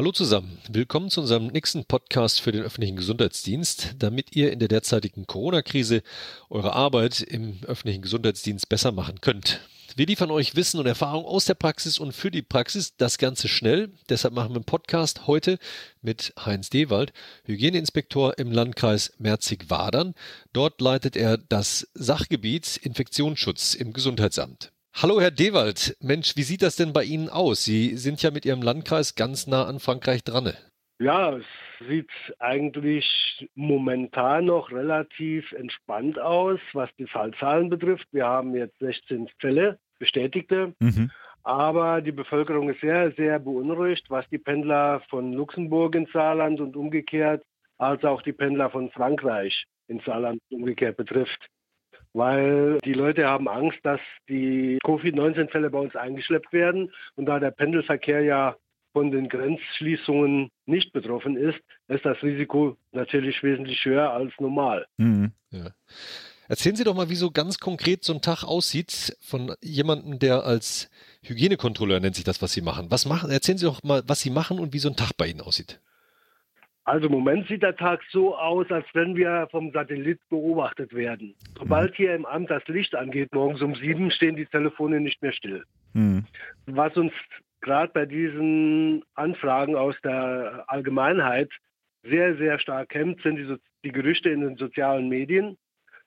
Hallo 0.00 0.12
zusammen, 0.12 0.56
willkommen 0.70 1.10
zu 1.10 1.20
unserem 1.20 1.48
nächsten 1.48 1.84
Podcast 1.84 2.40
für 2.40 2.52
den 2.52 2.62
öffentlichen 2.62 2.96
Gesundheitsdienst, 2.96 3.96
damit 3.98 4.34
ihr 4.34 4.50
in 4.50 4.58
der 4.58 4.68
derzeitigen 4.68 5.26
Corona-Krise 5.26 6.02
eure 6.48 6.72
Arbeit 6.72 7.20
im 7.20 7.58
öffentlichen 7.66 8.00
Gesundheitsdienst 8.00 8.66
besser 8.70 8.92
machen 8.92 9.20
könnt. 9.20 9.60
Wir 9.96 10.06
liefern 10.06 10.30
euch 10.30 10.56
Wissen 10.56 10.80
und 10.80 10.86
Erfahrung 10.86 11.26
aus 11.26 11.44
der 11.44 11.52
Praxis 11.52 11.98
und 11.98 12.12
für 12.12 12.30
die 12.30 12.40
Praxis, 12.40 12.96
das 12.96 13.18
Ganze 13.18 13.46
schnell. 13.46 13.90
Deshalb 14.08 14.32
machen 14.32 14.52
wir 14.52 14.56
einen 14.56 14.64
Podcast 14.64 15.26
heute 15.26 15.58
mit 16.00 16.32
Heinz 16.46 16.70
Dewald, 16.70 17.12
Hygieneinspektor 17.44 18.38
im 18.38 18.52
Landkreis 18.52 19.12
Merzig-Wadern. 19.18 20.14
Dort 20.54 20.80
leitet 20.80 21.14
er 21.14 21.36
das 21.36 21.86
Sachgebiet 21.92 22.78
Infektionsschutz 22.78 23.74
im 23.74 23.92
Gesundheitsamt. 23.92 24.72
Hallo 24.94 25.20
Herr 25.20 25.30
Dewald, 25.30 25.96
Mensch, 26.00 26.36
wie 26.36 26.42
sieht 26.42 26.62
das 26.62 26.76
denn 26.76 26.92
bei 26.92 27.04
Ihnen 27.04 27.30
aus? 27.30 27.64
Sie 27.64 27.96
sind 27.96 28.22
ja 28.22 28.30
mit 28.30 28.44
Ihrem 28.44 28.60
Landkreis 28.60 29.14
ganz 29.14 29.46
nah 29.46 29.64
an 29.64 29.80
Frankreich 29.80 30.24
dran. 30.24 30.52
Ja, 30.98 31.36
es 31.36 31.44
sieht 31.88 32.10
eigentlich 32.38 33.48
momentan 33.54 34.46
noch 34.46 34.70
relativ 34.70 35.52
entspannt 35.52 36.18
aus, 36.18 36.60
was 36.74 36.90
die 36.98 37.06
Fallzahlen 37.06 37.70
betrifft. 37.70 38.06
Wir 38.12 38.26
haben 38.26 38.54
jetzt 38.54 38.78
16 38.80 39.30
Fälle, 39.38 39.78
bestätigte. 39.98 40.74
Mhm. 40.80 41.10
Aber 41.44 42.02
die 42.02 42.12
Bevölkerung 42.12 42.68
ist 42.68 42.82
sehr, 42.82 43.12
sehr 43.12 43.38
beunruhigt, 43.38 44.04
was 44.10 44.28
die 44.28 44.38
Pendler 44.38 45.00
von 45.08 45.32
Luxemburg 45.32 45.94
ins 45.94 46.12
Saarland 46.12 46.60
und 46.60 46.76
umgekehrt, 46.76 47.42
als 47.78 48.04
auch 48.04 48.20
die 48.20 48.34
Pendler 48.34 48.68
von 48.68 48.90
Frankreich 48.90 49.64
ins 49.88 50.04
Saarland 50.04 50.42
und 50.50 50.58
umgekehrt 50.58 50.98
betrifft 50.98 51.48
weil 52.12 52.78
die 52.84 52.92
Leute 52.92 53.26
haben 53.26 53.48
Angst, 53.48 53.78
dass 53.82 54.00
die 54.28 54.78
Covid-19-Fälle 54.84 55.70
bei 55.70 55.78
uns 55.78 55.96
eingeschleppt 55.96 56.52
werden. 56.52 56.92
Und 57.16 57.26
da 57.26 57.38
der 57.38 57.50
Pendelverkehr 57.50 58.22
ja 58.22 58.56
von 58.92 59.10
den 59.10 59.28
Grenzschließungen 59.28 60.50
nicht 60.66 60.92
betroffen 60.92 61.36
ist, 61.36 61.58
ist 61.88 62.04
das 62.04 62.22
Risiko 62.22 62.76
natürlich 62.92 63.42
wesentlich 63.42 63.84
höher 63.84 64.10
als 64.10 64.32
normal. 64.38 64.86
Mhm. 64.98 65.32
Ja. 65.50 65.70
Erzählen 66.48 66.74
Sie 66.74 66.82
doch 66.82 66.96
mal, 66.96 67.08
wie 67.08 67.14
so 67.14 67.30
ganz 67.30 67.58
konkret 67.60 68.02
so 68.02 68.12
ein 68.12 68.22
Tag 68.22 68.42
aussieht 68.42 69.16
von 69.20 69.54
jemandem, 69.62 70.18
der 70.18 70.44
als 70.44 70.90
Hygienekontrolleur 71.22 72.00
nennt 72.00 72.16
sich 72.16 72.24
das, 72.24 72.42
was 72.42 72.52
Sie 72.52 72.60
machen. 72.60 72.90
Was 72.90 73.06
machen? 73.06 73.30
Erzählen 73.30 73.58
Sie 73.58 73.66
doch 73.66 73.84
mal, 73.84 74.02
was 74.06 74.20
Sie 74.20 74.30
machen 74.30 74.58
und 74.58 74.72
wie 74.72 74.80
so 74.80 74.88
ein 74.88 74.96
Tag 74.96 75.12
bei 75.16 75.28
Ihnen 75.28 75.42
aussieht. 75.42 75.80
Also 76.84 77.06
im 77.06 77.12
Moment 77.12 77.46
sieht 77.46 77.62
der 77.62 77.76
Tag 77.76 78.00
so 78.10 78.36
aus, 78.36 78.70
als 78.70 78.86
wenn 78.94 79.14
wir 79.14 79.48
vom 79.50 79.70
Satellit 79.70 80.18
beobachtet 80.28 80.94
werden. 80.94 81.34
Sobald 81.58 81.94
hier 81.94 82.14
im 82.14 82.24
Amt 82.24 82.50
das 82.50 82.66
Licht 82.68 82.94
angeht, 82.94 83.34
morgens 83.34 83.60
um 83.62 83.74
sieben, 83.74 84.10
stehen 84.10 84.36
die 84.36 84.46
Telefone 84.46 85.00
nicht 85.00 85.20
mehr 85.22 85.32
still. 85.32 85.64
Mhm. 85.92 86.24
Was 86.66 86.96
uns 86.96 87.12
gerade 87.60 87.92
bei 87.92 88.06
diesen 88.06 89.04
Anfragen 89.14 89.76
aus 89.76 89.94
der 90.02 90.64
Allgemeinheit 90.68 91.50
sehr, 92.02 92.36
sehr 92.36 92.58
stark 92.58 92.94
hemmt, 92.94 93.22
sind 93.22 93.36
die, 93.36 93.56
die 93.84 93.92
Gerüchte 93.92 94.30
in 94.30 94.40
den 94.40 94.56
sozialen 94.56 95.08
Medien, 95.08 95.58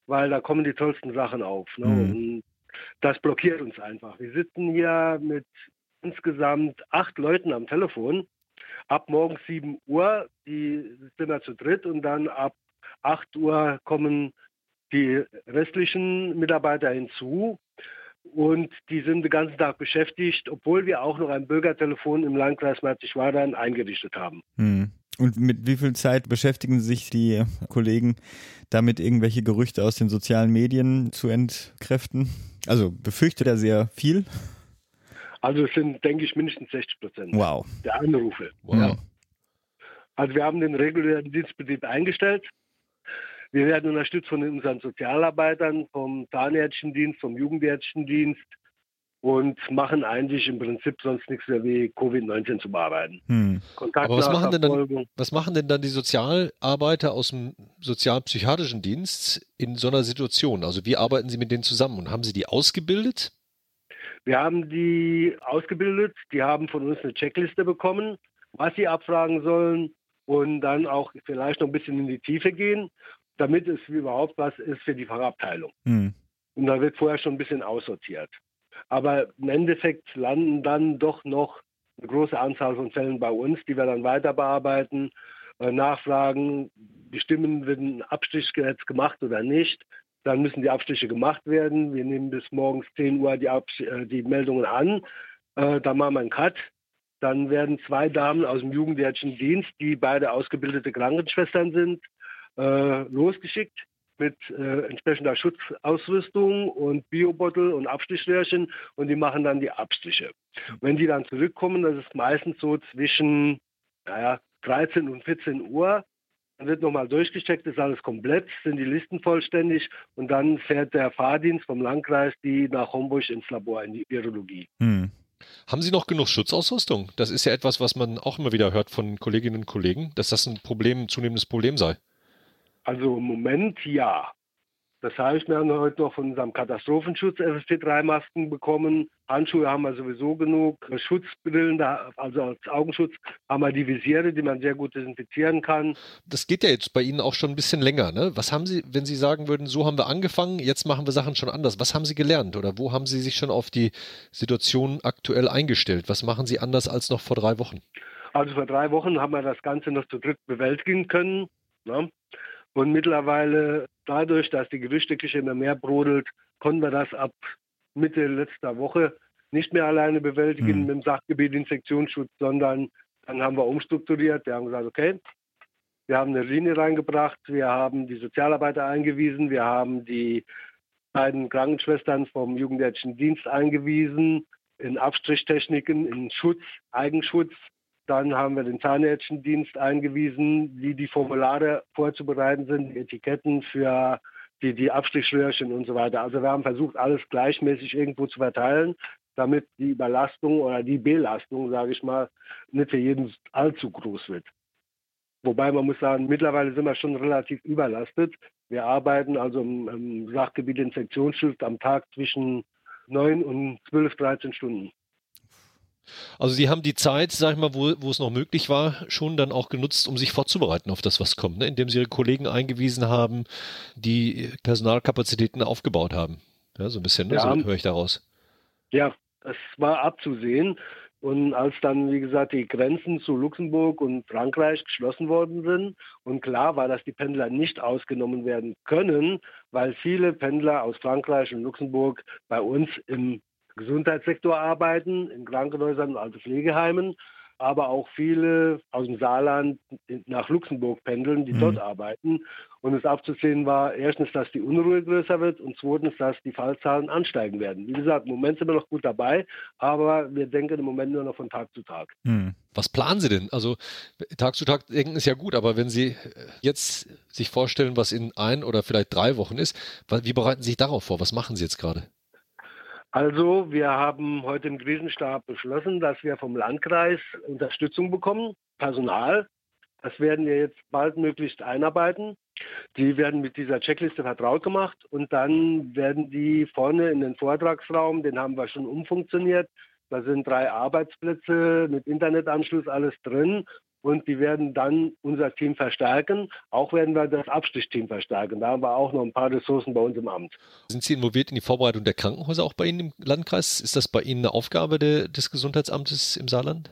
weil 0.07 0.29
da 0.29 0.41
kommen 0.41 0.63
die 0.63 0.73
tollsten 0.73 1.13
Sachen 1.13 1.43
auf. 1.43 1.69
Ne? 1.77 1.87
Mhm. 1.87 2.11
Und 2.11 2.43
das 3.01 3.19
blockiert 3.19 3.61
uns 3.61 3.79
einfach. 3.79 4.19
Wir 4.19 4.31
sitzen 4.31 4.73
hier 4.73 5.19
mit 5.21 5.45
insgesamt 6.01 6.81
acht 6.89 7.17
Leuten 7.17 7.53
am 7.53 7.67
Telefon 7.67 8.27
ab 8.87 9.09
morgens 9.09 9.39
7 9.47 9.79
Uhr, 9.87 10.27
die 10.47 10.97
sind 11.17 11.29
wir 11.29 11.41
zu 11.41 11.53
dritt 11.53 11.85
und 11.85 12.01
dann 12.01 12.27
ab 12.27 12.53
8 13.01 13.35
Uhr 13.35 13.79
kommen 13.83 14.33
die 14.91 15.23
restlichen 15.47 16.39
Mitarbeiter 16.39 16.91
hinzu. 16.91 17.57
Und 18.33 18.71
die 18.89 19.01
sind 19.01 19.23
den 19.23 19.29
ganzen 19.29 19.57
Tag 19.57 19.77
beschäftigt, 19.77 20.47
obwohl 20.47 20.85
wir 20.85 21.01
auch 21.01 21.17
noch 21.17 21.29
ein 21.29 21.45
Bürgertelefon 21.45 22.23
im 22.23 22.37
Landkreis 22.37 22.81
Merzig-Wadern 22.81 23.53
eingerichtet 23.53 24.15
haben. 24.15 24.41
Hm. 24.55 24.91
Und 25.19 25.37
mit 25.37 25.67
wie 25.67 25.77
viel 25.77 25.93
Zeit 25.93 26.29
beschäftigen 26.29 26.79
sich 26.79 27.09
die 27.09 27.43
Kollegen 27.69 28.15
damit, 28.69 28.99
irgendwelche 28.99 29.43
Gerüchte 29.43 29.83
aus 29.83 29.95
den 29.95 30.09
sozialen 30.09 30.51
Medien 30.51 31.11
zu 31.11 31.27
entkräften? 31.27 32.29
Also 32.65 32.91
befürchtet 32.91 33.45
er 33.45 33.57
sehr 33.57 33.89
viel? 33.93 34.25
Also 35.43 35.65
es 35.65 35.73
sind, 35.73 36.01
denke 36.05 36.23
ich, 36.23 36.37
mindestens 36.37 36.71
60 36.71 36.99
Prozent 37.01 37.35
wow. 37.35 37.65
der 37.83 37.99
Anrufe. 37.99 38.51
Wow. 38.61 38.75
Ja. 38.77 38.95
Also 40.15 40.35
wir 40.35 40.43
haben 40.45 40.61
den 40.61 40.73
regulären 40.73 41.29
Dienstbetrieb 41.33 41.83
eingestellt. 41.83 42.47
Wir 43.51 43.65
werden 43.65 43.89
unterstützt 43.89 44.29
von 44.29 44.41
unseren 44.41 44.79
Sozialarbeitern, 44.79 45.87
vom 45.91 46.27
Zahnärztchendienst, 46.31 47.19
vom 47.19 47.35
Jugendärztchendienst 47.37 48.39
und 49.19 49.59
machen 49.69 50.05
eigentlich 50.05 50.47
im 50.47 50.59
Prinzip 50.59 50.95
sonst 51.03 51.29
nichts 51.29 51.45
mehr 51.49 51.61
wie 51.61 51.91
Covid-19 51.93 52.61
zu 52.61 52.71
bearbeiten. 52.71 53.21
Hm. 53.27 53.61
Aber 53.75 54.15
was 54.15 54.29
machen, 54.29 54.51
denn 54.51 54.61
dann, 54.61 55.07
was 55.17 55.33
machen 55.33 55.53
denn 55.53 55.67
dann 55.67 55.81
die 55.81 55.89
Sozialarbeiter 55.89 57.11
aus 57.11 57.31
dem 57.31 57.53
sozialpsychiatrischen 57.81 58.81
Dienst 58.81 59.45
in 59.57 59.75
so 59.75 59.89
einer 59.89 60.03
Situation? 60.03 60.63
Also 60.63 60.85
wie 60.85 60.95
arbeiten 60.95 61.27
Sie 61.27 61.37
mit 61.37 61.51
denen 61.51 61.63
zusammen 61.63 61.99
und 61.99 62.09
haben 62.09 62.23
Sie 62.23 62.33
die 62.33 62.45
ausgebildet? 62.45 63.33
Wir 64.25 64.39
haben 64.39 64.69
die 64.69 65.35
ausgebildet, 65.41 66.15
die 66.31 66.41
haben 66.41 66.67
von 66.69 66.87
uns 66.87 66.99
eine 67.03 67.13
Checkliste 67.13 67.65
bekommen, 67.65 68.17
was 68.53 68.73
sie 68.75 68.87
abfragen 68.87 69.41
sollen 69.43 69.93
und 70.25 70.61
dann 70.61 70.85
auch 70.85 71.11
vielleicht 71.25 71.59
noch 71.59 71.67
ein 71.67 71.73
bisschen 71.73 71.99
in 71.99 72.07
die 72.07 72.19
Tiefe 72.19 72.51
gehen, 72.51 72.89
damit 73.37 73.67
es 73.67 73.79
überhaupt 73.87 74.37
was 74.37 74.57
ist 74.59 74.81
für 74.83 74.95
die 74.95 75.05
Fachabteilung. 75.05 75.71
Mhm. 75.83 76.13
Und 76.55 76.65
da 76.67 76.79
wird 76.79 76.97
vorher 76.97 77.17
schon 77.17 77.33
ein 77.33 77.37
bisschen 77.37 77.63
aussortiert. 77.63 78.29
Aber 78.89 79.27
im 79.37 79.49
Endeffekt 79.49 80.15
landen 80.15 80.63
dann 80.63 80.99
doch 80.99 81.23
noch 81.25 81.61
eine 81.97 82.07
große 82.07 82.39
Anzahl 82.39 82.75
von 82.75 82.91
Fällen 82.91 83.19
bei 83.19 83.29
uns, 83.29 83.59
die 83.67 83.75
wir 83.75 83.85
dann 83.85 84.03
weiter 84.03 84.33
bearbeiten, 84.33 85.11
äh, 85.59 85.71
nachfragen, 85.71 86.71
bestimmen, 87.09 87.65
wird 87.65 87.79
ein 87.79 88.01
Abstichgesetz 88.03 88.83
gemacht 88.85 89.21
oder 89.21 89.43
nicht. 89.43 89.83
Dann 90.23 90.41
müssen 90.41 90.61
die 90.61 90.69
Abstriche 90.69 91.07
gemacht 91.07 91.41
werden. 91.45 91.93
Wir 91.93 92.05
nehmen 92.05 92.29
bis 92.29 92.43
morgens 92.51 92.85
10 92.95 93.19
Uhr 93.19 93.37
die, 93.37 93.49
Abs 93.49 93.79
äh, 93.79 94.05
die 94.05 94.23
Meldungen 94.23 94.65
an. 94.65 95.01
Äh, 95.55 95.81
dann 95.81 95.97
machen 95.97 96.13
wir 96.15 96.19
einen 96.21 96.29
Cut. 96.29 96.55
Dann 97.19 97.49
werden 97.49 97.79
zwei 97.87 98.09
Damen 98.09 98.45
aus 98.45 98.59
dem 98.59 98.71
Jugendärztlichen 98.71 99.37
Dienst, 99.37 99.69
die 99.79 99.95
beide 99.95 100.31
ausgebildete 100.31 100.91
Krankenschwestern 100.91 101.71
sind, 101.71 102.03
äh, 102.57 103.03
losgeschickt 103.03 103.79
mit 104.17 104.35
äh, 104.49 104.85
entsprechender 104.87 105.35
Schutzausrüstung 105.35 106.69
und 106.69 107.09
Biobottle 107.09 107.75
und 107.75 107.87
Abstrichröhrchen 107.87 108.71
und 108.95 109.07
die 109.07 109.15
machen 109.15 109.43
dann 109.43 109.59
die 109.59 109.71
Abstriche. 109.71 110.31
Wenn 110.81 110.97
die 110.97 111.07
dann 111.07 111.25
zurückkommen, 111.25 111.81
das 111.81 111.95
ist 111.95 112.13
meistens 112.13 112.59
so 112.59 112.77
zwischen 112.91 113.59
naja, 114.05 114.39
13 114.63 115.09
und 115.09 115.23
14 115.23 115.69
Uhr, 115.69 116.05
dann 116.57 116.67
wird 116.67 116.81
nochmal 116.81 117.07
durchgecheckt, 117.07 117.65
ist 117.67 117.79
alles 117.79 118.01
komplett, 118.03 118.47
sind 118.63 118.77
die 118.77 118.83
Listen 118.83 119.21
vollständig 119.21 119.89
und 120.15 120.29
dann 120.29 120.59
fährt 120.59 120.93
der 120.93 121.11
Fahrdienst 121.11 121.65
vom 121.65 121.81
Landkreis 121.81 122.33
die 122.43 122.67
nach 122.69 122.93
Homburg 122.93 123.29
ins 123.29 123.49
Labor 123.49 123.83
in 123.83 123.93
die 123.93 124.05
Virologie. 124.09 124.67
Hm. 124.79 125.11
Haben 125.67 125.81
Sie 125.81 125.91
noch 125.91 126.07
genug 126.07 126.29
Schutzausrüstung? 126.29 127.11
Das 127.15 127.29
ist 127.29 127.45
ja 127.45 127.51
etwas, 127.51 127.79
was 127.79 127.95
man 127.95 128.17
auch 128.17 128.39
immer 128.39 128.51
wieder 128.51 128.71
hört 128.71 128.89
von 128.89 129.19
Kolleginnen 129.19 129.57
und 129.57 129.65
Kollegen, 129.65 130.11
dass 130.15 130.29
das 130.29 130.47
ein 130.47 130.59
Problem, 130.63 131.03
ein 131.03 131.09
zunehmendes 131.09 131.45
Problem 131.45 131.77
sei. 131.77 131.97
Also 132.83 133.17
im 133.17 133.23
Moment 133.23 133.77
ja. 133.85 134.31
Das 135.03 135.17
heißt, 135.17 135.49
wir 135.49 135.57
haben 135.57 135.69
heute 135.69 136.01
noch 136.01 136.13
von 136.13 136.29
unserem 136.29 136.53
Katastrophenschutz 136.53 137.37
FFP3-Masken 137.37 138.49
bekommen. 138.49 139.09
Handschuhe 139.27 139.69
haben 139.69 139.81
wir 139.81 139.95
sowieso 139.95 140.37
genug. 140.37 140.77
Schutzbrillen, 140.95 141.81
also 141.81 142.41
als 142.43 142.59
Augenschutz, 142.69 143.11
haben 143.49 143.63
wir 143.63 143.73
die 143.73 143.85
Visiere, 143.85 144.31
die 144.31 144.41
man 144.41 144.61
sehr 144.61 144.75
gut 144.75 144.95
desinfizieren 144.95 145.61
kann. 145.61 145.97
Das 146.25 146.47
geht 146.47 146.63
ja 146.63 146.69
jetzt 146.69 146.93
bei 146.93 147.01
Ihnen 147.01 147.19
auch 147.19 147.33
schon 147.33 147.49
ein 147.49 147.57
bisschen 147.57 147.81
länger. 147.81 148.13
Ne? 148.13 148.31
Was 148.35 148.53
haben 148.53 148.65
Sie, 148.65 148.81
wenn 148.87 149.05
Sie 149.05 149.17
sagen 149.17 149.49
würden, 149.49 149.67
so 149.67 149.85
haben 149.85 149.97
wir 149.97 150.07
angefangen, 150.07 150.59
jetzt 150.59 150.85
machen 150.85 151.05
wir 151.05 151.11
Sachen 151.11 151.35
schon 151.35 151.49
anders. 151.49 151.81
Was 151.81 151.93
haben 151.93 152.05
Sie 152.05 152.15
gelernt 152.15 152.55
oder 152.55 152.77
wo 152.77 152.93
haben 152.93 153.05
Sie 153.05 153.19
sich 153.19 153.35
schon 153.35 153.51
auf 153.51 153.69
die 153.69 153.91
Situation 154.31 154.99
aktuell 155.03 155.49
eingestellt? 155.49 156.07
Was 156.07 156.23
machen 156.23 156.45
Sie 156.45 156.59
anders 156.59 156.87
als 156.87 157.09
noch 157.09 157.19
vor 157.19 157.35
drei 157.35 157.59
Wochen? 157.59 157.81
Also 158.31 158.53
vor 158.53 158.65
drei 158.65 158.89
Wochen 158.91 159.19
haben 159.19 159.33
wir 159.33 159.41
das 159.41 159.61
Ganze 159.63 159.91
noch 159.91 160.07
zu 160.07 160.17
dritt 160.17 160.37
bewältigen 160.47 161.09
können. 161.09 161.47
Ne? 161.83 162.09
Und 162.71 162.93
mittlerweile, 162.93 163.85
dadurch, 164.05 164.49
dass 164.49 164.69
die 164.69 164.79
Gerüchteküche 164.79 165.39
immer 165.39 165.55
mehr 165.55 165.75
brodelt, 165.75 166.27
konnten 166.59 166.81
wir 166.81 166.91
das 166.91 167.13
ab 167.13 167.33
Mitte 167.95 168.25
letzter 168.27 168.77
Woche 168.77 169.15
nicht 169.51 169.71
mehr 169.71 169.85
alleine 169.85 170.19
bewältigen 170.19 170.73
mhm. 170.73 170.79
mit 170.79 170.89
dem 170.89 171.01
Sachgebiet 171.03 171.53
Infektionsschutz, 171.53 172.31
sondern 172.39 172.89
dann 173.25 173.41
haben 173.41 173.55
wir 173.55 173.65
umstrukturiert. 173.65 174.45
Wir 174.45 174.55
haben 174.55 174.65
gesagt, 174.65 174.85
okay, 174.85 175.19
wir 176.07 176.17
haben 176.17 176.31
eine 176.31 176.43
Linie 176.43 176.75
reingebracht, 176.75 177.39
wir 177.47 177.67
haben 177.67 178.07
die 178.07 178.17
Sozialarbeiter 178.17 178.85
eingewiesen, 178.85 179.49
wir 179.49 179.63
haben 179.63 180.05
die 180.05 180.45
beiden 181.13 181.47
Krankenschwestern 181.49 182.25
vom 182.25 182.57
Jugendärztlichen 182.57 183.15
Dienst 183.15 183.47
eingewiesen, 183.47 184.45
in 184.79 184.97
Abstrichtechniken, 184.97 186.07
in 186.07 186.31
Schutz, 186.31 186.61
Eigenschutz, 186.91 187.53
dann 188.07 188.33
haben 188.35 188.55
wir 188.55 188.63
den 188.63 188.79
Zahnärztchendienst 188.79 189.77
eingewiesen, 189.77 190.71
wie 190.75 190.93
die 190.93 191.07
Formulare 191.07 191.83
vorzubereiten 191.93 192.65
sind, 192.65 192.93
die 192.93 192.99
Etiketten 192.99 193.61
für 193.63 194.19
die, 194.61 194.73
die 194.73 194.91
Abstrichröhrchen 194.91 195.71
und 195.71 195.87
so 195.87 195.95
weiter. 195.95 196.21
Also 196.21 196.41
wir 196.41 196.49
haben 196.49 196.63
versucht, 196.63 196.95
alles 196.97 197.21
gleichmäßig 197.29 197.93
irgendwo 197.93 198.27
zu 198.27 198.39
verteilen, 198.39 198.95
damit 199.35 199.67
die 199.77 199.91
Überlastung 199.91 200.61
oder 200.61 200.83
die 200.83 200.97
Belastung, 200.97 201.69
sage 201.69 201.91
ich 201.91 202.03
mal, 202.03 202.29
nicht 202.71 202.91
für 202.91 202.97
jeden 202.97 203.33
allzu 203.51 203.89
groß 203.89 204.29
wird. 204.29 204.45
Wobei 205.43 205.71
man 205.71 205.85
muss 205.85 205.99
sagen, 205.99 206.27
mittlerweile 206.27 206.73
sind 206.73 206.85
wir 206.85 206.95
schon 206.95 207.15
relativ 207.15 207.63
überlastet. 207.65 208.35
Wir 208.69 208.85
arbeiten 208.85 209.37
also 209.37 209.61
im, 209.61 209.89
im 209.89 210.33
Sachgebiet 210.33 210.77
Infektionsschutz 210.77 211.61
am 211.61 211.79
Tag 211.79 212.05
zwischen 212.13 212.63
9 213.07 213.43
und 213.43 213.79
12, 213.89 214.15
13 214.15 214.53
Stunden. 214.53 214.91
Also 216.39 216.53
Sie 216.53 216.69
haben 216.69 216.81
die 216.81 216.93
Zeit, 216.93 217.31
sag 217.31 217.53
ich 217.53 217.57
mal, 217.57 217.73
wo, 217.73 217.93
wo 217.99 218.09
es 218.09 218.19
noch 218.19 218.29
möglich 218.29 218.69
war, 218.69 219.05
schon 219.07 219.37
dann 219.37 219.51
auch 219.51 219.69
genutzt, 219.69 220.07
um 220.07 220.17
sich 220.17 220.31
vorzubereiten 220.31 220.91
auf 220.91 221.01
das, 221.01 221.19
was 221.19 221.35
kommt, 221.35 221.57
ne? 221.57 221.67
indem 221.67 221.89
Sie 221.89 221.99
Ihre 221.99 222.07
Kollegen 222.07 222.47
eingewiesen 222.47 223.07
haben, 223.07 223.45
die 223.95 224.51
Personalkapazitäten 224.63 225.61
aufgebaut 225.63 226.13
haben. 226.13 226.37
Ja, 226.77 226.89
so 226.89 226.99
ein 226.99 227.03
bisschen, 227.03 227.27
ne? 227.27 227.35
Ja. 227.35 227.55
so 227.55 227.63
höre 227.63 227.75
ich 227.75 227.83
daraus. 227.83 228.27
Ja, 228.91 229.13
das 229.41 229.55
war 229.77 229.99
abzusehen. 229.99 230.77
Und 231.23 231.53
als 231.53 231.73
dann, 231.81 232.11
wie 232.11 232.19
gesagt, 232.19 232.51
die 232.51 232.67
Grenzen 232.67 233.21
zu 233.21 233.37
Luxemburg 233.37 234.01
und 234.01 234.27
Frankreich 234.27 234.83
geschlossen 234.83 235.29
worden 235.29 235.63
sind 235.63 235.95
und 236.25 236.41
klar 236.41 236.75
war, 236.75 236.89
dass 236.89 237.01
die 237.05 237.13
Pendler 237.13 237.49
nicht 237.49 237.79
ausgenommen 237.79 238.43
werden 238.43 238.75
können, 238.83 239.39
weil 239.71 239.93
viele 240.01 240.33
Pendler 240.33 240.83
aus 240.83 240.97
Frankreich 240.97 241.55
und 241.55 241.63
Luxemburg 241.63 242.21
bei 242.49 242.59
uns 242.59 242.89
im 243.07 243.41
Gesundheitssektor 243.75 244.57
arbeiten, 244.57 245.29
in 245.29 245.45
Krankenhäusern 245.45 246.11
und 246.11 246.17
also 246.17 246.39
Pflegeheimen, 246.39 247.15
aber 247.59 247.87
auch 247.87 248.07
viele 248.15 248.81
aus 248.91 249.05
dem 249.05 249.19
Saarland 249.19 249.79
nach 250.25 250.49
Luxemburg 250.49 251.03
pendeln, 251.03 251.45
die 251.45 251.53
mhm. 251.53 251.59
dort 251.59 251.77
arbeiten. 251.77 252.39
Und 252.81 252.93
es 252.95 253.05
abzusehen 253.05 253.65
war 253.65 253.93
erstens, 253.93 254.29
dass 254.33 254.51
die 254.51 254.59
Unruhe 254.59 255.01
größer 255.01 255.39
wird 255.39 255.61
und 255.61 255.77
zweitens, 255.79 256.13
dass 256.17 256.35
die 256.43 256.51
Fallzahlen 256.51 257.09
ansteigen 257.09 257.61
werden. 257.61 257.87
Wie 257.87 257.93
gesagt, 257.93 258.25
im 258.25 258.33
Moment 258.33 258.59
sind 258.59 258.67
wir 258.67 258.75
noch 258.75 258.89
gut 258.89 259.05
dabei, 259.05 259.45
aber 259.77 260.33
wir 260.35 260.47
denken 260.47 260.79
im 260.79 260.85
Moment 260.85 261.13
nur 261.13 261.23
noch 261.23 261.35
von 261.35 261.49
Tag 261.49 261.69
zu 261.73 261.83
Tag. 261.83 262.13
Mhm. 262.23 262.55
Was 262.73 262.89
planen 262.89 263.21
Sie 263.21 263.29
denn? 263.29 263.47
Also 263.51 263.77
Tag 264.37 264.55
zu 264.55 264.65
Tag 264.65 264.87
denken 264.87 265.15
ist 265.15 265.25
ja 265.25 265.35
gut, 265.35 265.55
aber 265.55 265.77
wenn 265.77 265.89
Sie 265.89 266.17
jetzt 266.61 267.07
sich 267.33 267.49
vorstellen, 267.49 267.95
was 267.95 268.11
in 268.11 268.33
ein 268.35 268.63
oder 268.63 268.83
vielleicht 268.83 269.13
drei 269.13 269.37
Wochen 269.37 269.57
ist, 269.57 269.77
wie 270.09 270.33
bereiten 270.33 270.63
Sie 270.63 270.71
sich 270.71 270.77
darauf 270.77 271.05
vor? 271.05 271.21
Was 271.21 271.31
machen 271.31 271.55
Sie 271.55 271.63
jetzt 271.63 271.77
gerade? 271.77 272.03
Also, 273.15 273.71
wir 273.71 273.91
haben 273.91 274.41
heute 274.41 274.67
im 274.67 274.79
Krisenstab 274.79 275.45
beschlossen, 275.45 275.99
dass 275.99 276.17
wir 276.23 276.35
vom 276.35 276.55
Landkreis 276.55 277.19
Unterstützung 277.45 278.09
bekommen, 278.09 278.55
Personal. 278.79 279.47
Das 280.01 280.19
werden 280.19 280.47
wir 280.47 280.57
jetzt 280.57 280.79
baldmöglichst 280.89 281.61
einarbeiten. 281.61 282.35
Die 282.97 283.15
werden 283.15 283.41
mit 283.41 283.55
dieser 283.55 283.79
Checkliste 283.81 284.23
vertraut 284.23 284.63
gemacht 284.63 284.97
und 285.11 285.31
dann 285.31 285.95
werden 285.95 286.31
die 286.31 286.65
vorne 286.73 287.11
in 287.11 287.21
den 287.21 287.35
Vortragsraum, 287.35 288.23
den 288.23 288.39
haben 288.39 288.57
wir 288.57 288.67
schon 288.67 288.87
umfunktioniert. 288.87 289.69
Da 290.09 290.23
sind 290.23 290.47
drei 290.47 290.71
Arbeitsplätze 290.71 291.87
mit 291.91 292.07
Internetanschluss, 292.07 292.87
alles 292.87 293.13
drin 293.21 293.63
und 294.03 294.27
die 294.27 294.37
werden 294.37 294.73
dann 294.73 295.13
unser 295.21 295.55
Team 295.55 295.75
verstärken. 295.75 296.49
Auch 296.69 296.91
werden 296.91 297.15
wir 297.15 297.27
das 297.27 297.47
Abstichteam 297.47 298.09
verstärken. 298.09 298.59
Da 298.59 298.67
haben 298.67 298.83
wir 298.83 298.95
auch 298.95 299.13
noch 299.13 299.21
ein 299.21 299.31
paar 299.31 299.49
Ressourcen 299.49 299.93
bei 299.93 300.01
uns 300.01 300.17
im 300.17 300.27
Amt. 300.27 300.55
Sind 300.89 301.03
Sie 301.03 301.13
involviert 301.13 301.49
in 301.49 301.55
die 301.55 301.61
Vorbereitung 301.61 302.03
der 302.03 302.13
Krankenhäuser 302.13 302.63
auch 302.63 302.73
bei 302.73 302.85
Ihnen 302.85 302.99
im 302.99 303.13
Landkreis? 303.17 303.79
Ist 303.79 303.95
das 303.95 304.09
bei 304.09 304.21
Ihnen 304.21 304.41
eine 304.41 304.53
Aufgabe 304.53 304.99
de, 304.99 305.29
des 305.29 305.49
Gesundheitsamtes 305.49 306.35
im 306.35 306.49
Saarland? 306.49 306.91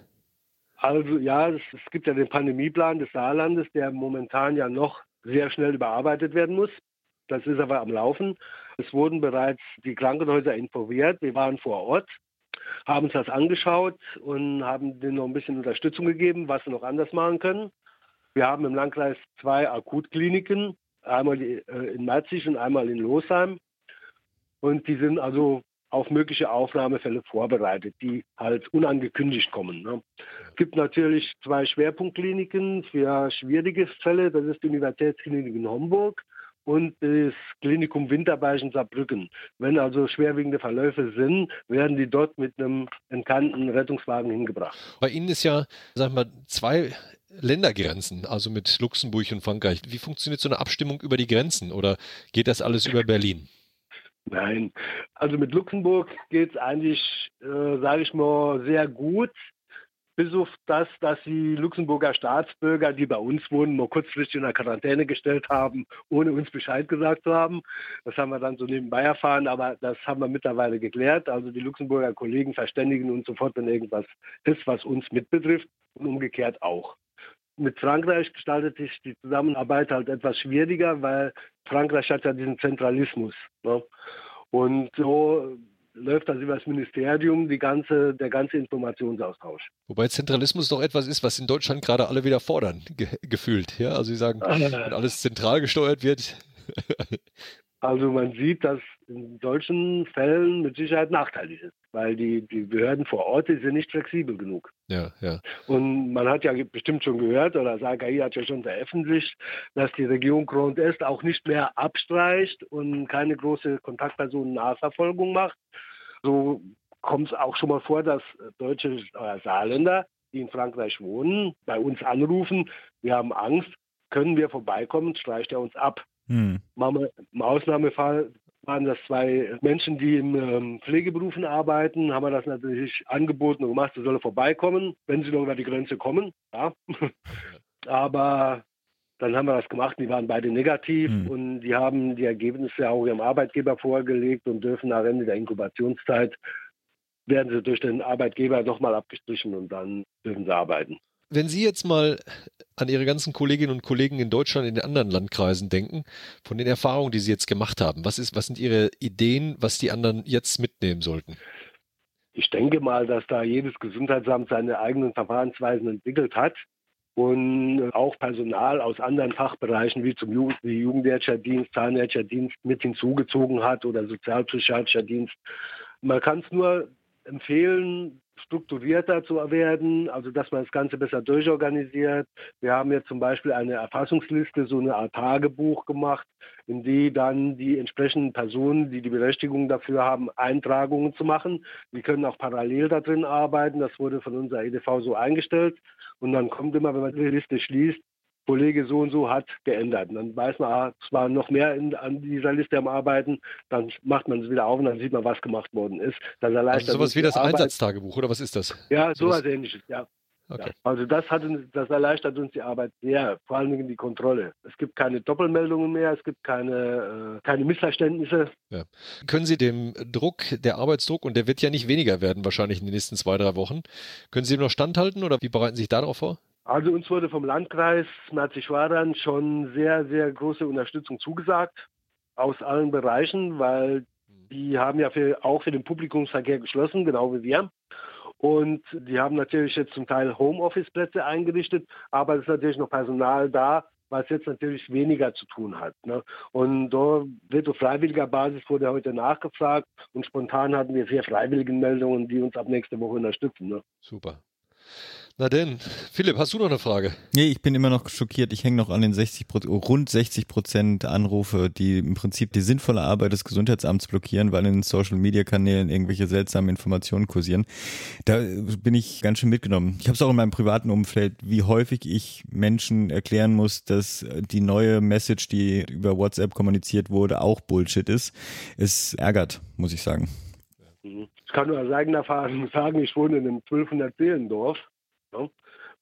Also 0.78 1.18
ja, 1.18 1.50
es, 1.50 1.62
es 1.74 1.92
gibt 1.92 2.08
ja 2.08 2.14
den 2.14 2.30
Pandemieplan 2.30 3.00
des 3.00 3.12
Saarlandes, 3.12 3.68
der 3.74 3.92
momentan 3.92 4.56
ja 4.56 4.70
noch 4.70 5.02
sehr 5.24 5.52
schnell 5.52 5.76
überarbeitet 5.76 6.34
werden 6.34 6.56
muss. 6.56 6.72
Das 7.28 7.46
ist 7.46 7.60
aber 7.60 7.82
am 7.82 7.92
Laufen. 7.92 8.38
Es 8.78 8.92
wurden 8.94 9.20
bereits 9.20 9.62
die 9.84 9.96
Krankenhäuser 9.96 10.56
informiert. 10.56 11.22
Wir 11.22 11.36
waren 11.36 11.58
vor 11.58 11.84
Ort 11.84 12.10
haben 12.86 13.06
uns 13.06 13.14
das 13.14 13.30
angeschaut 13.30 14.00
und 14.22 14.64
haben 14.64 15.00
denen 15.00 15.16
noch 15.16 15.26
ein 15.26 15.34
bisschen 15.34 15.58
Unterstützung 15.58 16.06
gegeben, 16.06 16.48
was 16.48 16.64
sie 16.64 16.72
noch 16.72 16.84
anders 16.84 17.12
machen 17.14 17.40
können. 17.40 17.72
Wir 18.34 18.48
haben 18.48 18.66
im 18.66 18.76
Landkreis 18.76 19.18
zwei 19.40 19.70
Akutkliniken, 19.70 20.78
einmal 21.04 21.42
äh, 21.42 21.62
in 21.94 22.06
Merzig 22.06 22.48
und 22.48 22.58
einmal 22.58 22.90
in 22.90 22.98
Losheim. 22.98 23.60
Und 24.62 24.88
die 24.88 24.96
sind 24.96 25.20
also 25.20 25.62
auf 25.90 26.10
mögliche 26.10 26.50
Aufnahmefälle 26.50 27.22
vorbereitet, 27.30 27.96
die 28.02 28.24
halt 28.38 28.68
unangekündigt 28.70 29.52
kommen. 29.52 29.84
Ne. 29.84 30.02
Es 30.50 30.56
gibt 30.56 30.76
natürlich 30.76 31.34
zwei 31.44 31.66
Schwerpunktkliniken 31.66 32.84
für 32.84 33.30
schwierige 33.32 33.88
Fälle. 34.02 34.32
Das 34.32 34.46
ist 34.46 34.64
die 34.64 34.70
Universitätsklinik 34.70 35.54
in 35.54 35.68
Homburg 35.68 36.24
und 36.64 36.96
das 37.00 37.34
Klinikum 37.62 38.10
Winterberg 38.10 38.62
in 38.62 38.72
Saarbrücken. 38.72 39.30
Wenn 39.58 39.80
also 39.80 40.08
schwerwiegende 40.08 40.60
Verläufe 40.60 41.12
sind, 41.16 41.52
werden 41.68 41.98
die 41.98 42.08
dort 42.08 42.38
mit 42.38 42.58
einem 42.58 42.88
entkannten 43.10 43.70
Rettungswagen 43.70 44.32
hingebracht. 44.32 44.78
Bei 45.00 45.10
Ihnen 45.10 45.30
ist 45.30 45.44
ja, 45.44 45.66
sag 45.96 46.14
mal, 46.14 46.26
zwei 46.48 46.94
Ländergrenzen, 47.30 48.26
also 48.26 48.50
mit 48.50 48.80
Luxemburg 48.80 49.32
und 49.32 49.42
Frankreich. 49.42 49.82
Wie 49.88 49.98
funktioniert 49.98 50.42
so 50.42 50.50
eine 50.50 50.60
Abstimmung 50.60 51.02
über 51.02 51.18
die 51.18 51.28
Grenzen 51.28 51.72
oder 51.72 51.98
geht 52.34 52.48
das 52.48 52.62
alles 52.62 52.86
über 52.86 53.04
Berlin? 53.04 53.48
Nein, 54.26 54.72
also 55.16 55.38
mit 55.38 55.52
Luxemburg 55.52 56.10
geht 56.30 56.52
es 56.52 56.58
eigentlich, 56.58 57.02
äh, 57.42 57.80
sage 57.82 58.04
ich 58.04 58.14
mal, 58.14 58.64
sehr 58.66 58.88
gut 58.88 59.32
bis 60.16 60.34
auf 60.34 60.50
das, 60.66 60.88
dass 61.00 61.18
die 61.24 61.56
Luxemburger 61.56 62.14
Staatsbürger, 62.14 62.94
die 62.94 63.06
bei 63.06 63.18
uns 63.18 63.50
wohnen, 63.52 63.76
mal 63.76 63.88
kurzfristig 63.88 64.36
in 64.36 64.44
der 64.44 64.54
Quarantäne 64.54 65.06
gestellt 65.06 65.48
haben, 65.50 65.86
ohne 66.10 66.32
uns 66.32 66.52
Bescheid 66.52 66.88
gesagt 66.88 67.24
zu 67.24 67.34
haben. 67.34 67.62
Das 68.04 68.16
haben 68.18 68.30
wir 68.30 68.40
dann 68.40 68.58
so 68.58 68.66
nebenbei 68.66 69.02
erfahren, 69.02 69.48
aber 69.48 69.78
das 69.82 69.98
haben 70.06 70.22
wir 70.22 70.28
mittlerweile 70.28 70.80
geklärt. 70.80 71.30
Also 71.30 71.52
die 71.52 71.60
Luxemburger 71.60 72.14
Kollegen 72.14 72.54
verständigen 72.54 73.10
uns 73.10 73.26
sofort, 73.26 73.56
wenn 73.56 73.68
irgendwas 73.68 74.06
ist, 74.44 74.66
was 74.68 74.84
uns 74.86 75.10
mitbetrifft 75.12 75.68
und 75.96 76.08
umgekehrt 76.08 76.62
auch. 76.62 76.96
Mit 77.58 77.80
Frankreich 77.80 78.32
gestaltet 78.34 78.78
sich 78.78 78.92
die 79.04 79.16
Zusammenarbeit 79.22 79.92
halt 79.92 80.10
etwas 80.10 80.38
schwieriger, 80.40 81.02
weil 81.02 81.34
Frankreich 81.68 82.10
hat 82.10 82.26
ja 82.26 82.34
diesen 82.34 82.58
Zentralismus. 82.60 83.36
Ne? 83.64 83.84
Und 84.52 84.90
so 84.98 85.58
läuft 85.94 86.30
das 86.30 86.38
über 86.38 86.56
das 86.56 86.66
Ministerium, 86.66 87.50
die 87.50 87.60
ganze, 87.60 88.14
der 88.14 88.30
ganze 88.30 88.58
Informationsaustausch. 88.58 89.70
Wobei 89.88 90.08
Zentralismus 90.08 90.70
doch 90.70 90.82
etwas 90.82 91.08
ist, 91.08 91.24
was 91.24 91.40
in 91.40 91.48
Deutschland 91.48 91.84
gerade 91.84 92.08
alle 92.08 92.24
wieder 92.24 92.40
fordern, 92.40 92.84
ge 92.98 93.08
gefühlt. 93.22 93.78
Ja? 93.80 93.90
Also 93.90 94.06
Sie 94.06 94.16
sagen, 94.16 94.42
wenn 94.42 94.74
alles 94.74 95.22
zentral 95.22 95.62
gesteuert 95.62 96.04
wird. 96.04 96.38
Also 97.82 98.12
man 98.12 98.32
sieht, 98.34 98.64
dass 98.64 98.80
in 99.08 99.40
solchen 99.42 100.06
Fällen 100.14 100.62
mit 100.62 100.76
Sicherheit 100.76 101.10
nachteilig 101.10 101.64
ist, 101.64 101.74
weil 101.92 102.16
die, 102.16 102.48
die 102.48 102.62
Behörden 102.62 103.06
vor 103.06 103.26
Ort 103.26 103.48
die 103.48 103.58
sind 103.58 103.74
nicht 103.74 103.90
flexibel 103.90 104.38
genug. 104.38 104.72
Ja, 104.88 105.12
ja. 105.20 105.40
Und 105.66 106.14
man 106.14 106.30
hat 106.30 106.44
ja 106.44 106.54
bestimmt 106.64 107.04
schon 107.04 107.18
gehört, 107.18 107.56
oder 107.56 107.78
das 107.78 107.84
AKI 107.84 108.20
hat 108.20 108.36
ja 108.36 108.46
schon 108.46 108.62
veröffentlicht, 108.62 109.36
dass 109.74 109.92
die 109.94 110.06
Region 110.06 110.46
Grand 110.46 110.78
Est 110.78 111.04
auch 111.04 111.24
nicht 111.24 111.48
mehr 111.48 111.76
abstreicht 111.76 112.64
und 112.66 113.08
keine 113.08 113.36
große 113.36 113.80
Kontaktpersonen-Nachverfolgung 113.80 115.34
macht. 115.34 115.58
So 116.22 116.62
kommt 117.02 117.30
es 117.30 117.34
auch 117.34 117.56
schon 117.56 117.70
mal 117.70 117.82
vor, 117.82 118.04
dass 118.04 118.22
deutsche 118.60 119.00
oder 119.16 119.40
Saarländer, 119.44 120.06
die 120.34 120.42
in 120.42 120.50
Frankreich 120.50 121.02
wohnen, 121.02 121.56
bei 121.66 121.80
uns 121.80 122.02
anrufen, 122.04 122.70
wir 123.02 123.16
haben 123.16 123.34
Angst, 123.34 123.74
können 124.12 124.38
wir 124.38 124.50
vorbeikommen, 124.50 125.16
streicht 125.16 125.52
er 125.52 125.62
uns 125.62 125.76
ab. 125.76 126.04
Hm. 126.32 126.60
Im 127.34 127.42
Ausnahmefall 127.42 128.32
waren 128.64 128.86
das 128.86 128.98
zwei 129.06 129.58
Menschen, 129.62 129.98
die 129.98 130.16
in 130.16 130.36
ähm, 130.36 130.80
Pflegeberufen 130.86 131.44
arbeiten, 131.44 132.14
haben 132.14 132.24
wir 132.24 132.32
das 132.32 132.46
natürlich 132.46 133.04
angeboten 133.08 133.64
und 133.64 133.72
gemacht, 133.72 133.92
sie 133.96 134.04
sollen 134.04 134.22
vorbeikommen, 134.22 134.94
wenn 135.08 135.24
sie 135.24 135.32
noch 135.32 135.44
über 135.44 135.56
die 135.56 135.64
Grenze 135.64 135.98
kommen. 135.98 136.32
Ja. 136.54 136.74
Aber 137.88 138.64
dann 139.18 139.36
haben 139.36 139.48
wir 139.48 139.58
das 139.58 139.68
gemacht, 139.68 139.98
die 140.00 140.08
waren 140.08 140.28
beide 140.28 140.50
negativ 140.50 141.12
mhm. 141.12 141.28
und 141.28 141.62
die 141.62 141.76
haben 141.76 142.16
die 142.16 142.26
Ergebnisse 142.26 142.90
auch 142.90 143.06
ihrem 143.06 143.22
Arbeitgeber 143.22 143.78
vorgelegt 143.78 144.48
und 144.48 144.62
dürfen 144.62 144.90
nach 144.90 145.04
Ende 145.04 145.26
der 145.26 145.36
Inkubationszeit 145.36 146.36
werden 147.26 147.52
sie 147.52 147.62
durch 147.62 147.80
den 147.80 148.02
Arbeitgeber 148.02 148.64
nochmal 148.64 148.96
abgestrichen 148.96 149.54
und 149.54 149.70
dann 149.70 150.06
dürfen 150.26 150.46
sie 150.46 150.56
arbeiten. 150.56 150.98
Wenn 151.34 151.48
Sie 151.48 151.64
jetzt 151.64 151.86
mal 151.86 152.20
an 152.76 152.90
Ihre 152.90 153.06
ganzen 153.06 153.32
Kolleginnen 153.32 153.72
und 153.72 153.84
Kollegen 153.84 154.20
in 154.20 154.30
Deutschland, 154.30 154.68
in 154.68 154.76
den 154.76 154.84
anderen 154.84 155.10
Landkreisen 155.10 155.70
denken, 155.70 156.04
von 156.44 156.58
den 156.58 156.68
Erfahrungen, 156.68 157.12
die 157.12 157.20
Sie 157.20 157.32
jetzt 157.32 157.48
gemacht 157.48 157.80
haben, 157.80 158.04
was, 158.04 158.20
ist, 158.20 158.36
was 158.36 158.48
sind 158.48 158.60
Ihre 158.60 158.90
Ideen, 159.00 159.56
was 159.58 159.78
die 159.78 159.92
anderen 159.92 160.24
jetzt 160.26 160.60
mitnehmen 160.60 161.02
sollten? 161.02 161.38
Ich 162.34 162.50
denke 162.50 162.82
mal, 162.82 163.08
dass 163.08 163.26
da 163.28 163.44
jedes 163.44 163.74
Gesundheitsamt 163.80 164.50
seine 164.50 164.80
eigenen 164.80 165.14
Verfahrensweisen 165.14 165.88
entwickelt 165.88 166.36
hat 166.36 166.56
und 167.16 167.92
auch 167.94 168.18
Personal 168.20 168.82
aus 168.82 169.00
anderen 169.00 169.32
Fachbereichen 169.32 170.04
wie 170.04 170.16
zum 170.16 170.34
Jugend 170.34 170.58
wie 170.64 170.80
Jugendärztlicher 170.80 171.38
Dienst, 171.38 171.74
Zahnärztlicher 171.74 172.28
Dienst 172.28 172.56
mit 172.64 172.82
hinzugezogen 172.82 173.64
hat 173.64 173.86
oder 173.86 174.06
Sozialpsychiatrischer 174.06 175.04
Dienst. 175.04 175.34
Man 176.02 176.20
kann 176.20 176.40
es 176.40 176.52
nur 176.52 176.90
empfehlen, 177.24 178.22
strukturierter 178.38 179.24
zu 179.24 179.36
werden, 179.52 180.10
also 180.10 180.32
dass 180.32 180.52
man 180.52 180.64
das 180.64 180.72
Ganze 180.72 180.98
besser 180.98 181.22
durchorganisiert. 181.22 182.28
Wir 182.60 182.74
haben 182.74 182.92
jetzt 182.92 183.08
zum 183.08 183.20
Beispiel 183.20 183.54
eine 183.54 183.74
Erfassungsliste, 183.74 184.68
so 184.68 184.80
eine 184.80 184.96
Art 184.96 185.14
Tagebuch 185.14 185.86
gemacht, 185.86 186.28
in 186.68 186.84
die 186.84 187.12
dann 187.12 187.58
die 187.58 187.78
entsprechenden 187.78 188.34
Personen, 188.34 188.92
die 188.92 189.02
die 189.02 189.10
Berechtigung 189.10 189.68
dafür 189.68 190.04
haben, 190.04 190.30
Eintragungen 190.36 191.14
zu 191.16 191.24
machen. 191.24 191.66
Die 191.92 192.02
können 192.02 192.26
auch 192.26 192.38
parallel 192.38 192.90
da 192.90 193.02
drin 193.02 193.26
arbeiten. 193.26 193.80
Das 193.80 193.98
wurde 194.00 194.22
von 194.22 194.38
unserer 194.38 194.64
EDV 194.64 195.02
so 195.02 195.16
eingestellt. 195.16 195.78
Und 196.20 196.34
dann 196.34 196.50
kommt 196.50 196.76
immer, 196.76 196.94
wenn 196.94 197.02
man 197.02 197.16
die 197.16 197.22
Liste 197.22 197.60
schließt, 197.60 198.00
Kollege 198.46 198.86
so 198.86 199.00
und 199.00 199.12
so 199.12 199.30
hat 199.30 199.46
geändert. 199.64 200.10
Und 200.10 200.16
dann 200.16 200.36
weiß 200.36 200.60
man, 200.60 200.72
ah, 200.72 200.94
es 201.02 201.12
war 201.12 201.30
noch 201.30 201.50
mehr 201.50 201.76
in, 201.76 201.96
an 201.96 202.22
dieser 202.22 202.54
Liste 202.54 202.78
am 202.78 202.88
Arbeiten, 202.88 203.40
dann 203.70 203.92
macht 204.04 204.28
man 204.28 204.44
es 204.44 204.50
wieder 204.50 204.66
auf 204.66 204.80
und 204.80 204.86
dann 204.86 205.00
sieht 205.00 205.14
man, 205.14 205.24
was 205.24 205.42
gemacht 205.42 205.74
worden 205.74 206.00
ist. 206.00 206.18
Das 206.40 206.54
erleichtert 206.54 206.90
also 206.90 207.00
sowas 207.00 207.16
wie 207.16 207.22
das 207.22 207.38
Arbeit. 207.38 207.56
Einsatztagebuch, 207.56 208.18
oder 208.18 208.30
was 208.30 208.40
ist 208.40 208.56
das? 208.56 208.76
Ja, 208.90 209.14
sowas 209.16 209.40
so 209.40 209.50
ähnliches, 209.50 209.82
ja. 209.88 210.08
Okay. 210.52 210.68
Ja, 210.68 210.74
also 210.84 211.06
das, 211.06 211.30
hat, 211.30 211.44
das 211.72 211.90
erleichtert 211.90 212.38
uns 212.38 212.52
die 212.52 212.62
Arbeit 212.62 212.92
sehr, 213.02 213.40
vor 213.46 213.58
allen 213.58 213.72
Dingen 213.72 213.88
die 213.88 213.96
Kontrolle. 213.96 214.54
Es 214.64 214.76
gibt 214.78 214.98
keine 214.98 215.22
Doppelmeldungen 215.22 215.94
mehr, 215.94 216.12
es 216.12 216.22
gibt 216.26 216.44
keine, 216.44 217.38
äh, 217.38 217.42
keine 217.44 217.64
Missverständnisse. 217.64 218.52
Ja. 218.70 218.84
Können 219.28 219.46
Sie 219.46 219.58
dem 219.58 219.94
Druck, 220.12 220.44
der 220.52 220.78
Arbeitsdruck, 220.78 221.24
und 221.24 221.38
der 221.38 221.48
wird 221.48 221.62
ja 221.62 221.70
nicht 221.70 221.88
weniger 221.88 222.20
werden 222.20 222.44
wahrscheinlich 222.44 222.80
in 222.80 222.86
den 222.86 222.94
nächsten 222.94 223.16
zwei, 223.16 223.38
drei 223.38 223.56
Wochen, 223.56 223.82
können 224.30 224.44
Sie 224.44 224.58
dem 224.58 224.62
noch 224.62 224.72
standhalten 224.72 225.24
oder 225.24 225.38
wie 225.40 225.48
bereiten 225.48 225.78
Sie 225.78 225.84
sich 225.84 225.90
darauf 225.90 226.18
vor? 226.18 226.38
Also 226.64 226.92
uns 226.92 227.10
wurde 227.10 227.30
vom 227.30 227.44
Landkreis 227.44 228.06
Merzischwaran 228.32 229.16
schon 229.16 229.74
sehr, 229.74 230.06
sehr 230.06 230.32
große 230.32 230.68
Unterstützung 230.68 231.20
zugesagt 231.20 231.88
aus 232.36 232.62
allen 232.62 232.92
Bereichen, 232.92 233.60
weil 233.60 234.06
die 234.28 234.78
haben 234.78 235.00
ja 235.00 235.10
für, 235.10 235.44
auch 235.44 235.64
für 235.64 235.72
den 235.72 235.84
Publikumsverkehr 235.84 236.60
geschlossen, 236.60 237.06
genau 237.06 237.34
wie 237.34 237.44
wir. 237.44 237.72
Und 238.38 238.84
die 238.92 239.20
haben 239.20 239.36
natürlich 239.36 239.76
jetzt 239.76 239.94
zum 239.94 240.08
Teil 240.08 240.38
Homeoffice-Plätze 240.38 241.24
eingerichtet, 241.24 241.88
aber 242.10 242.36
es 242.36 242.42
ist 242.42 242.48
natürlich 242.48 242.78
noch 242.78 242.90
Personal 242.90 243.50
da, 243.50 243.86
was 244.10 244.28
jetzt 244.30 244.48
natürlich 244.48 244.90
weniger 244.92 245.34
zu 245.34 245.46
tun 245.48 245.80
hat. 245.80 245.96
Ne? 246.06 246.24
Und 246.52 246.90
da 246.90 247.24
wird 247.50 247.70
auf 247.70 247.78
freiwilliger 247.78 248.28
Basis 248.28 248.62
wurde 248.68 248.92
heute 248.92 249.14
nachgefragt 249.14 249.88
und 250.14 250.26
spontan 250.26 250.76
hatten 250.76 250.94
wir 250.94 251.08
vier 251.08 251.24
Freiwilligenmeldungen, 251.24 252.28
die 252.28 252.42
uns 252.42 252.56
ab 252.56 252.68
nächste 252.68 253.00
Woche 253.00 253.16
unterstützen. 253.16 253.70
Ne? 253.70 253.82
Super. 254.02 254.40
Na 255.38 255.50
denn, 255.50 255.78
Philipp, 256.12 256.38
hast 256.38 256.54
du 256.54 256.60
noch 256.60 256.68
eine 256.68 256.78
Frage? 256.78 257.14
Nee, 257.34 257.48
ich 257.48 257.62
bin 257.62 257.74
immer 257.74 257.90
noch 257.90 258.10
schockiert. 258.10 258.54
Ich 258.54 258.64
hänge 258.64 258.78
noch 258.78 258.90
an 258.90 259.02
den 259.02 259.14
60 259.14 259.46
rund 259.66 260.10
60 260.10 260.48
Prozent 260.48 261.06
Anrufe, 261.06 261.70
die 261.70 262.00
im 262.00 262.14
Prinzip 262.14 262.52
die 262.54 262.62
sinnvolle 262.62 263.02
Arbeit 263.02 263.34
des 263.34 263.44
Gesundheitsamts 263.44 264.08
blockieren, 264.08 264.52
weil 264.52 264.66
in 264.66 264.74
den 264.74 264.84
Social 264.84 265.18
Media 265.18 265.44
Kanälen 265.44 265.90
irgendwelche 265.90 266.28
seltsamen 266.28 266.70
Informationen 266.70 267.28
kursieren. 267.28 267.66
Da 268.26 268.40
bin 268.84 268.94
ich 268.94 269.22
ganz 269.22 269.40
schön 269.40 269.50
mitgenommen. 269.50 269.98
Ich 270.00 270.08
habe 270.08 270.16
es 270.16 270.22
auch 270.22 270.30
in 270.30 270.36
meinem 270.36 270.52
privaten 270.52 270.90
Umfeld, 270.90 271.34
wie 271.42 271.64
häufig 271.64 272.06
ich 272.06 272.44
Menschen 272.52 273.10
erklären 273.10 273.54
muss, 273.54 273.84
dass 273.84 274.26
die 274.52 274.62
neue 274.62 275.02
Message, 275.02 275.48
die 275.48 275.86
über 275.90 276.18
WhatsApp 276.18 276.54
kommuniziert 276.54 277.10
wurde, 277.10 277.42
auch 277.42 277.62
Bullshit 277.62 278.10
ist. 278.10 278.36
Es 278.78 279.14
ärgert, 279.16 279.62
muss 279.78 279.94
ich 279.94 280.02
sagen. 280.02 280.30
Ich 281.04 281.54
kann 281.54 281.68
nur 281.68 281.80
aus 281.80 281.92
eigener 281.92 282.20
Erfahrung 282.20 282.70
sagen, 282.72 283.00
ich 283.04 283.16
wohne 283.16 283.38
in 283.38 283.48
einem 283.48 283.62
1200 283.70 284.16
Seelendorf? 284.18 284.78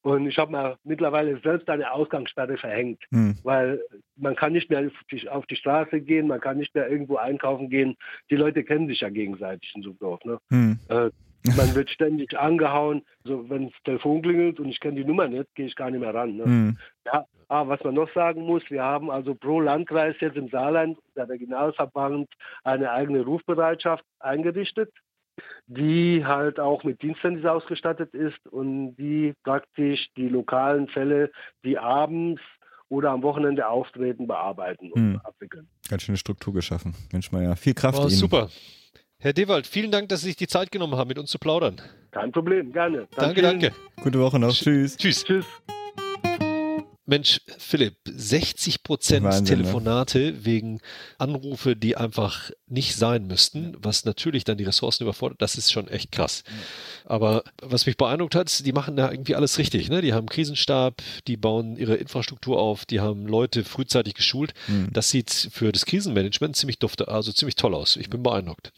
Und 0.02 0.28
ich 0.28 0.38
habe 0.38 0.52
mir 0.52 0.78
mittlerweile 0.84 1.40
selbst 1.42 1.70
eine 1.70 1.92
Ausgangssperre 1.92 2.58
verhängt, 2.58 3.04
mhm. 3.12 3.38
weil 3.44 3.82
man 4.16 4.36
kann 4.36 4.54
nicht 4.54 4.70
mehr 4.70 4.88
auf 4.88 4.94
die, 5.12 5.28
auf 5.28 5.46
die, 5.48 5.58
Straße 5.58 6.00
gehen, 6.00 6.28
man 6.28 6.40
kann 6.40 6.58
nicht 6.58 6.74
mehr 6.74 6.90
irgendwo 6.90 7.18
einkaufen 7.18 7.70
gehen. 7.70 7.98
Die 8.30 8.38
Leute 8.38 8.64
kennen 8.64 8.88
sich 8.88 9.02
ja 9.02 9.10
gegenseitig 9.10 9.74
in 9.76 9.82
so 9.82 9.90
einem 9.90 10.00
Dorf. 10.00 10.24
Ne? 10.24 10.40
Mhm. 10.50 10.80
Äh, 10.88 11.10
man 11.58 11.76
wird 11.76 11.90
ständig 11.90 12.38
angehauen. 12.38 13.02
So, 13.24 13.50
wenn 13.50 13.70
das 13.70 13.84
Telefon 13.84 14.22
klingelt 14.22 14.60
und 14.60 14.70
ich 14.70 14.80
kenne 14.80 14.96
die 14.96 15.06
Nummer 15.06 15.28
nicht, 15.28 15.54
gehe 15.56 15.66
ich 15.66 15.76
gar 15.76 15.90
nicht 15.90 16.02
mehr 16.02 16.14
ran. 16.14 16.38
Ne? 16.38 16.46
Mhm. 16.46 16.78
Ja, 17.06 17.26
aber 17.50 17.70
was 17.70 17.84
man 17.84 17.96
noch 17.96 18.14
sagen 18.14 18.44
muss, 18.44 18.64
wir 18.70 18.84
haben 18.84 19.10
also 19.10 19.36
pro 19.36 19.60
Landkreis 19.60 20.16
jetzt 20.20 20.38
im 20.38 20.50
Saarland, 20.50 20.98
der 21.16 21.28
Regionalverband, 21.28 22.30
eine 22.64 22.92
eigene 22.92 23.22
Rufbereitschaft 23.22 24.04
eingerichtet 24.20 24.92
die 25.68 26.26
halt 26.26 26.60
auch 26.60 26.84
mit 26.84 27.02
Diensthandys 27.02 27.46
ausgestattet 27.46 28.14
ist 28.14 28.46
und 28.50 28.96
die 28.96 29.34
praktisch 29.44 30.08
die 30.18 30.30
lokalen 30.30 30.88
Fälle, 30.88 31.32
die 31.64 31.78
abends 31.78 32.42
oder 32.90 33.12
am 33.12 33.22
Wochenende 33.22 33.68
auftreten, 33.68 34.28
bearbeiten 34.28 34.92
und 34.92 35.02
hm. 35.02 35.22
abwickeln. 35.24 35.68
Ganz 35.90 36.04
schöne 36.04 36.18
Struktur 36.18 36.54
geschaffen. 36.54 36.96
Mensch, 37.12 37.32
mal 37.32 37.44
ja, 37.44 37.56
viel 37.56 37.74
Kraft. 37.74 38.00
Oh, 38.00 38.04
Ihnen. 38.04 38.12
Super. 38.12 38.50
Herr 39.20 39.34
Dewald, 39.34 39.68
vielen 39.68 39.92
Dank, 39.92 40.10
dass 40.10 40.22
Sie 40.22 40.28
sich 40.28 40.38
die 40.38 40.48
Zeit 40.48 40.72
genommen 40.72 40.96
haben, 40.96 41.10
mit 41.10 41.20
uns 41.20 41.30
zu 41.30 41.40
plaudern. 41.40 41.82
Kein 42.12 42.32
Problem, 42.32 42.72
gerne. 42.72 43.08
Danke, 43.16 43.42
danke. 43.42 43.72
Gute 44.02 44.20
Woche 44.20 44.40
noch. 44.40 44.54
Tschüss. 44.54 44.98
Tschüss. 44.98 45.24
Tschüss. 45.26 45.46
Mensch, 47.06 47.42
Philipp, 47.58 47.98
60 48.06 48.84
Prozent 48.84 49.26
ne? 49.26 49.44
Telefonate 49.44 50.20
ne? 50.20 50.46
wegen 50.46 50.80
Anrufe, 51.18 51.76
die 51.76 51.98
einfach 51.98 52.52
nicht 52.70 52.96
sein 52.96 53.28
müssten, 53.28 53.76
was 53.80 54.06
natürlich 54.06 54.44
dann 54.44 54.58
die 54.58 54.64
Ressourcen 54.64 55.04
überfordert, 55.04 55.42
das 55.42 55.58
ist 55.58 55.72
schon 55.72 55.88
echt 55.88 56.12
krass. 56.12 56.44
Aber 57.06 57.44
was 57.62 57.86
mich 57.86 57.98
beeindruckt 57.98 58.36
hat, 58.36 58.66
die 58.66 58.72
machen 58.72 58.96
da 58.96 59.12
irgendwie 59.12 59.36
alles 59.36 59.58
richtig. 59.58 59.90
Ne? 59.90 60.02
Die 60.02 60.14
haben 60.14 60.20
einen 60.20 60.30
Krisenstab, 60.30 61.02
die 61.28 61.38
bauen 61.38 61.78
ihre 61.78 61.96
Infrastruktur 61.96 62.60
auf, 62.60 62.86
die 62.86 63.00
haben 63.00 63.26
Leute 63.26 63.64
frühzeitig 63.64 64.14
geschult. 64.14 64.54
Mhm. 64.68 64.90
Das 64.92 65.10
sieht 65.10 65.50
für 65.52 65.72
das 65.72 65.86
Krisenmanagement 65.86 66.56
ziemlich 66.56 66.80
dufte, 66.80 67.08
also 67.08 67.32
ziemlich 67.32 67.56
toll 67.56 67.74
aus. 67.74 67.96
Ich 67.96 68.10
bin 68.10 68.24
beeindruckt. 68.24 68.72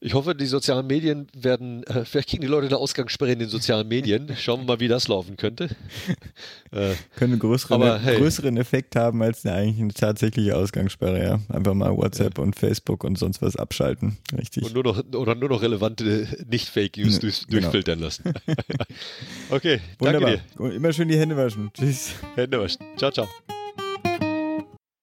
Ich 0.00 0.14
hoffe, 0.14 0.34
die 0.34 0.46
sozialen 0.46 0.86
Medien 0.86 1.26
werden, 1.34 1.82
äh, 1.84 2.04
vielleicht 2.04 2.28
kriegen 2.28 2.42
die 2.42 2.48
Leute 2.48 2.66
eine 2.66 2.76
Ausgangssperre 2.76 3.32
in 3.32 3.38
den 3.38 3.48
sozialen 3.48 3.88
Medien. 3.88 4.30
Schauen 4.38 4.60
wir 4.60 4.66
mal, 4.66 4.80
wie 4.80 4.88
das 4.88 5.08
laufen 5.08 5.36
könnte. 5.36 5.68
Äh, 6.72 6.94
Können 7.14 7.34
einen 7.34 7.38
größeren, 7.38 7.80
aber, 7.80 7.98
hey. 8.00 8.18
größeren 8.18 8.56
Effekt 8.56 8.96
haben 8.96 9.22
als 9.22 9.46
eine, 9.46 9.54
eigentlich 9.54 9.80
eine 9.80 9.94
tatsächliche 9.94 10.54
Ausgangssperre, 10.56 11.22
ja. 11.22 11.40
Einfach 11.48 11.74
mal 11.74 11.96
WhatsApp 11.96 12.36
ja. 12.36 12.44
und 12.44 12.56
Facebook 12.56 13.04
und 13.04 13.15
sonst 13.16 13.42
was 13.42 13.56
abschalten. 13.56 14.16
Richtig. 14.36 14.64
Und 14.64 14.74
nur 14.74 14.84
noch, 14.84 15.02
oder 15.14 15.34
nur 15.34 15.48
noch 15.48 15.62
relevante 15.62 16.28
Nicht-Fake-News 16.48 17.20
durch, 17.20 17.46
genau. 17.46 17.60
durchfiltern 17.60 18.00
lassen. 18.00 18.24
okay, 19.50 19.80
Wunderbar. 19.98 20.30
danke 20.30 20.44
dir. 20.56 20.60
Und 20.60 20.72
immer 20.72 20.92
schön 20.92 21.08
die 21.08 21.18
Hände 21.18 21.36
waschen. 21.36 21.70
Tschüss. 21.74 22.14
Hände 22.34 22.60
waschen. 22.60 22.80
Ciao, 22.96 23.10
ciao. 23.10 23.28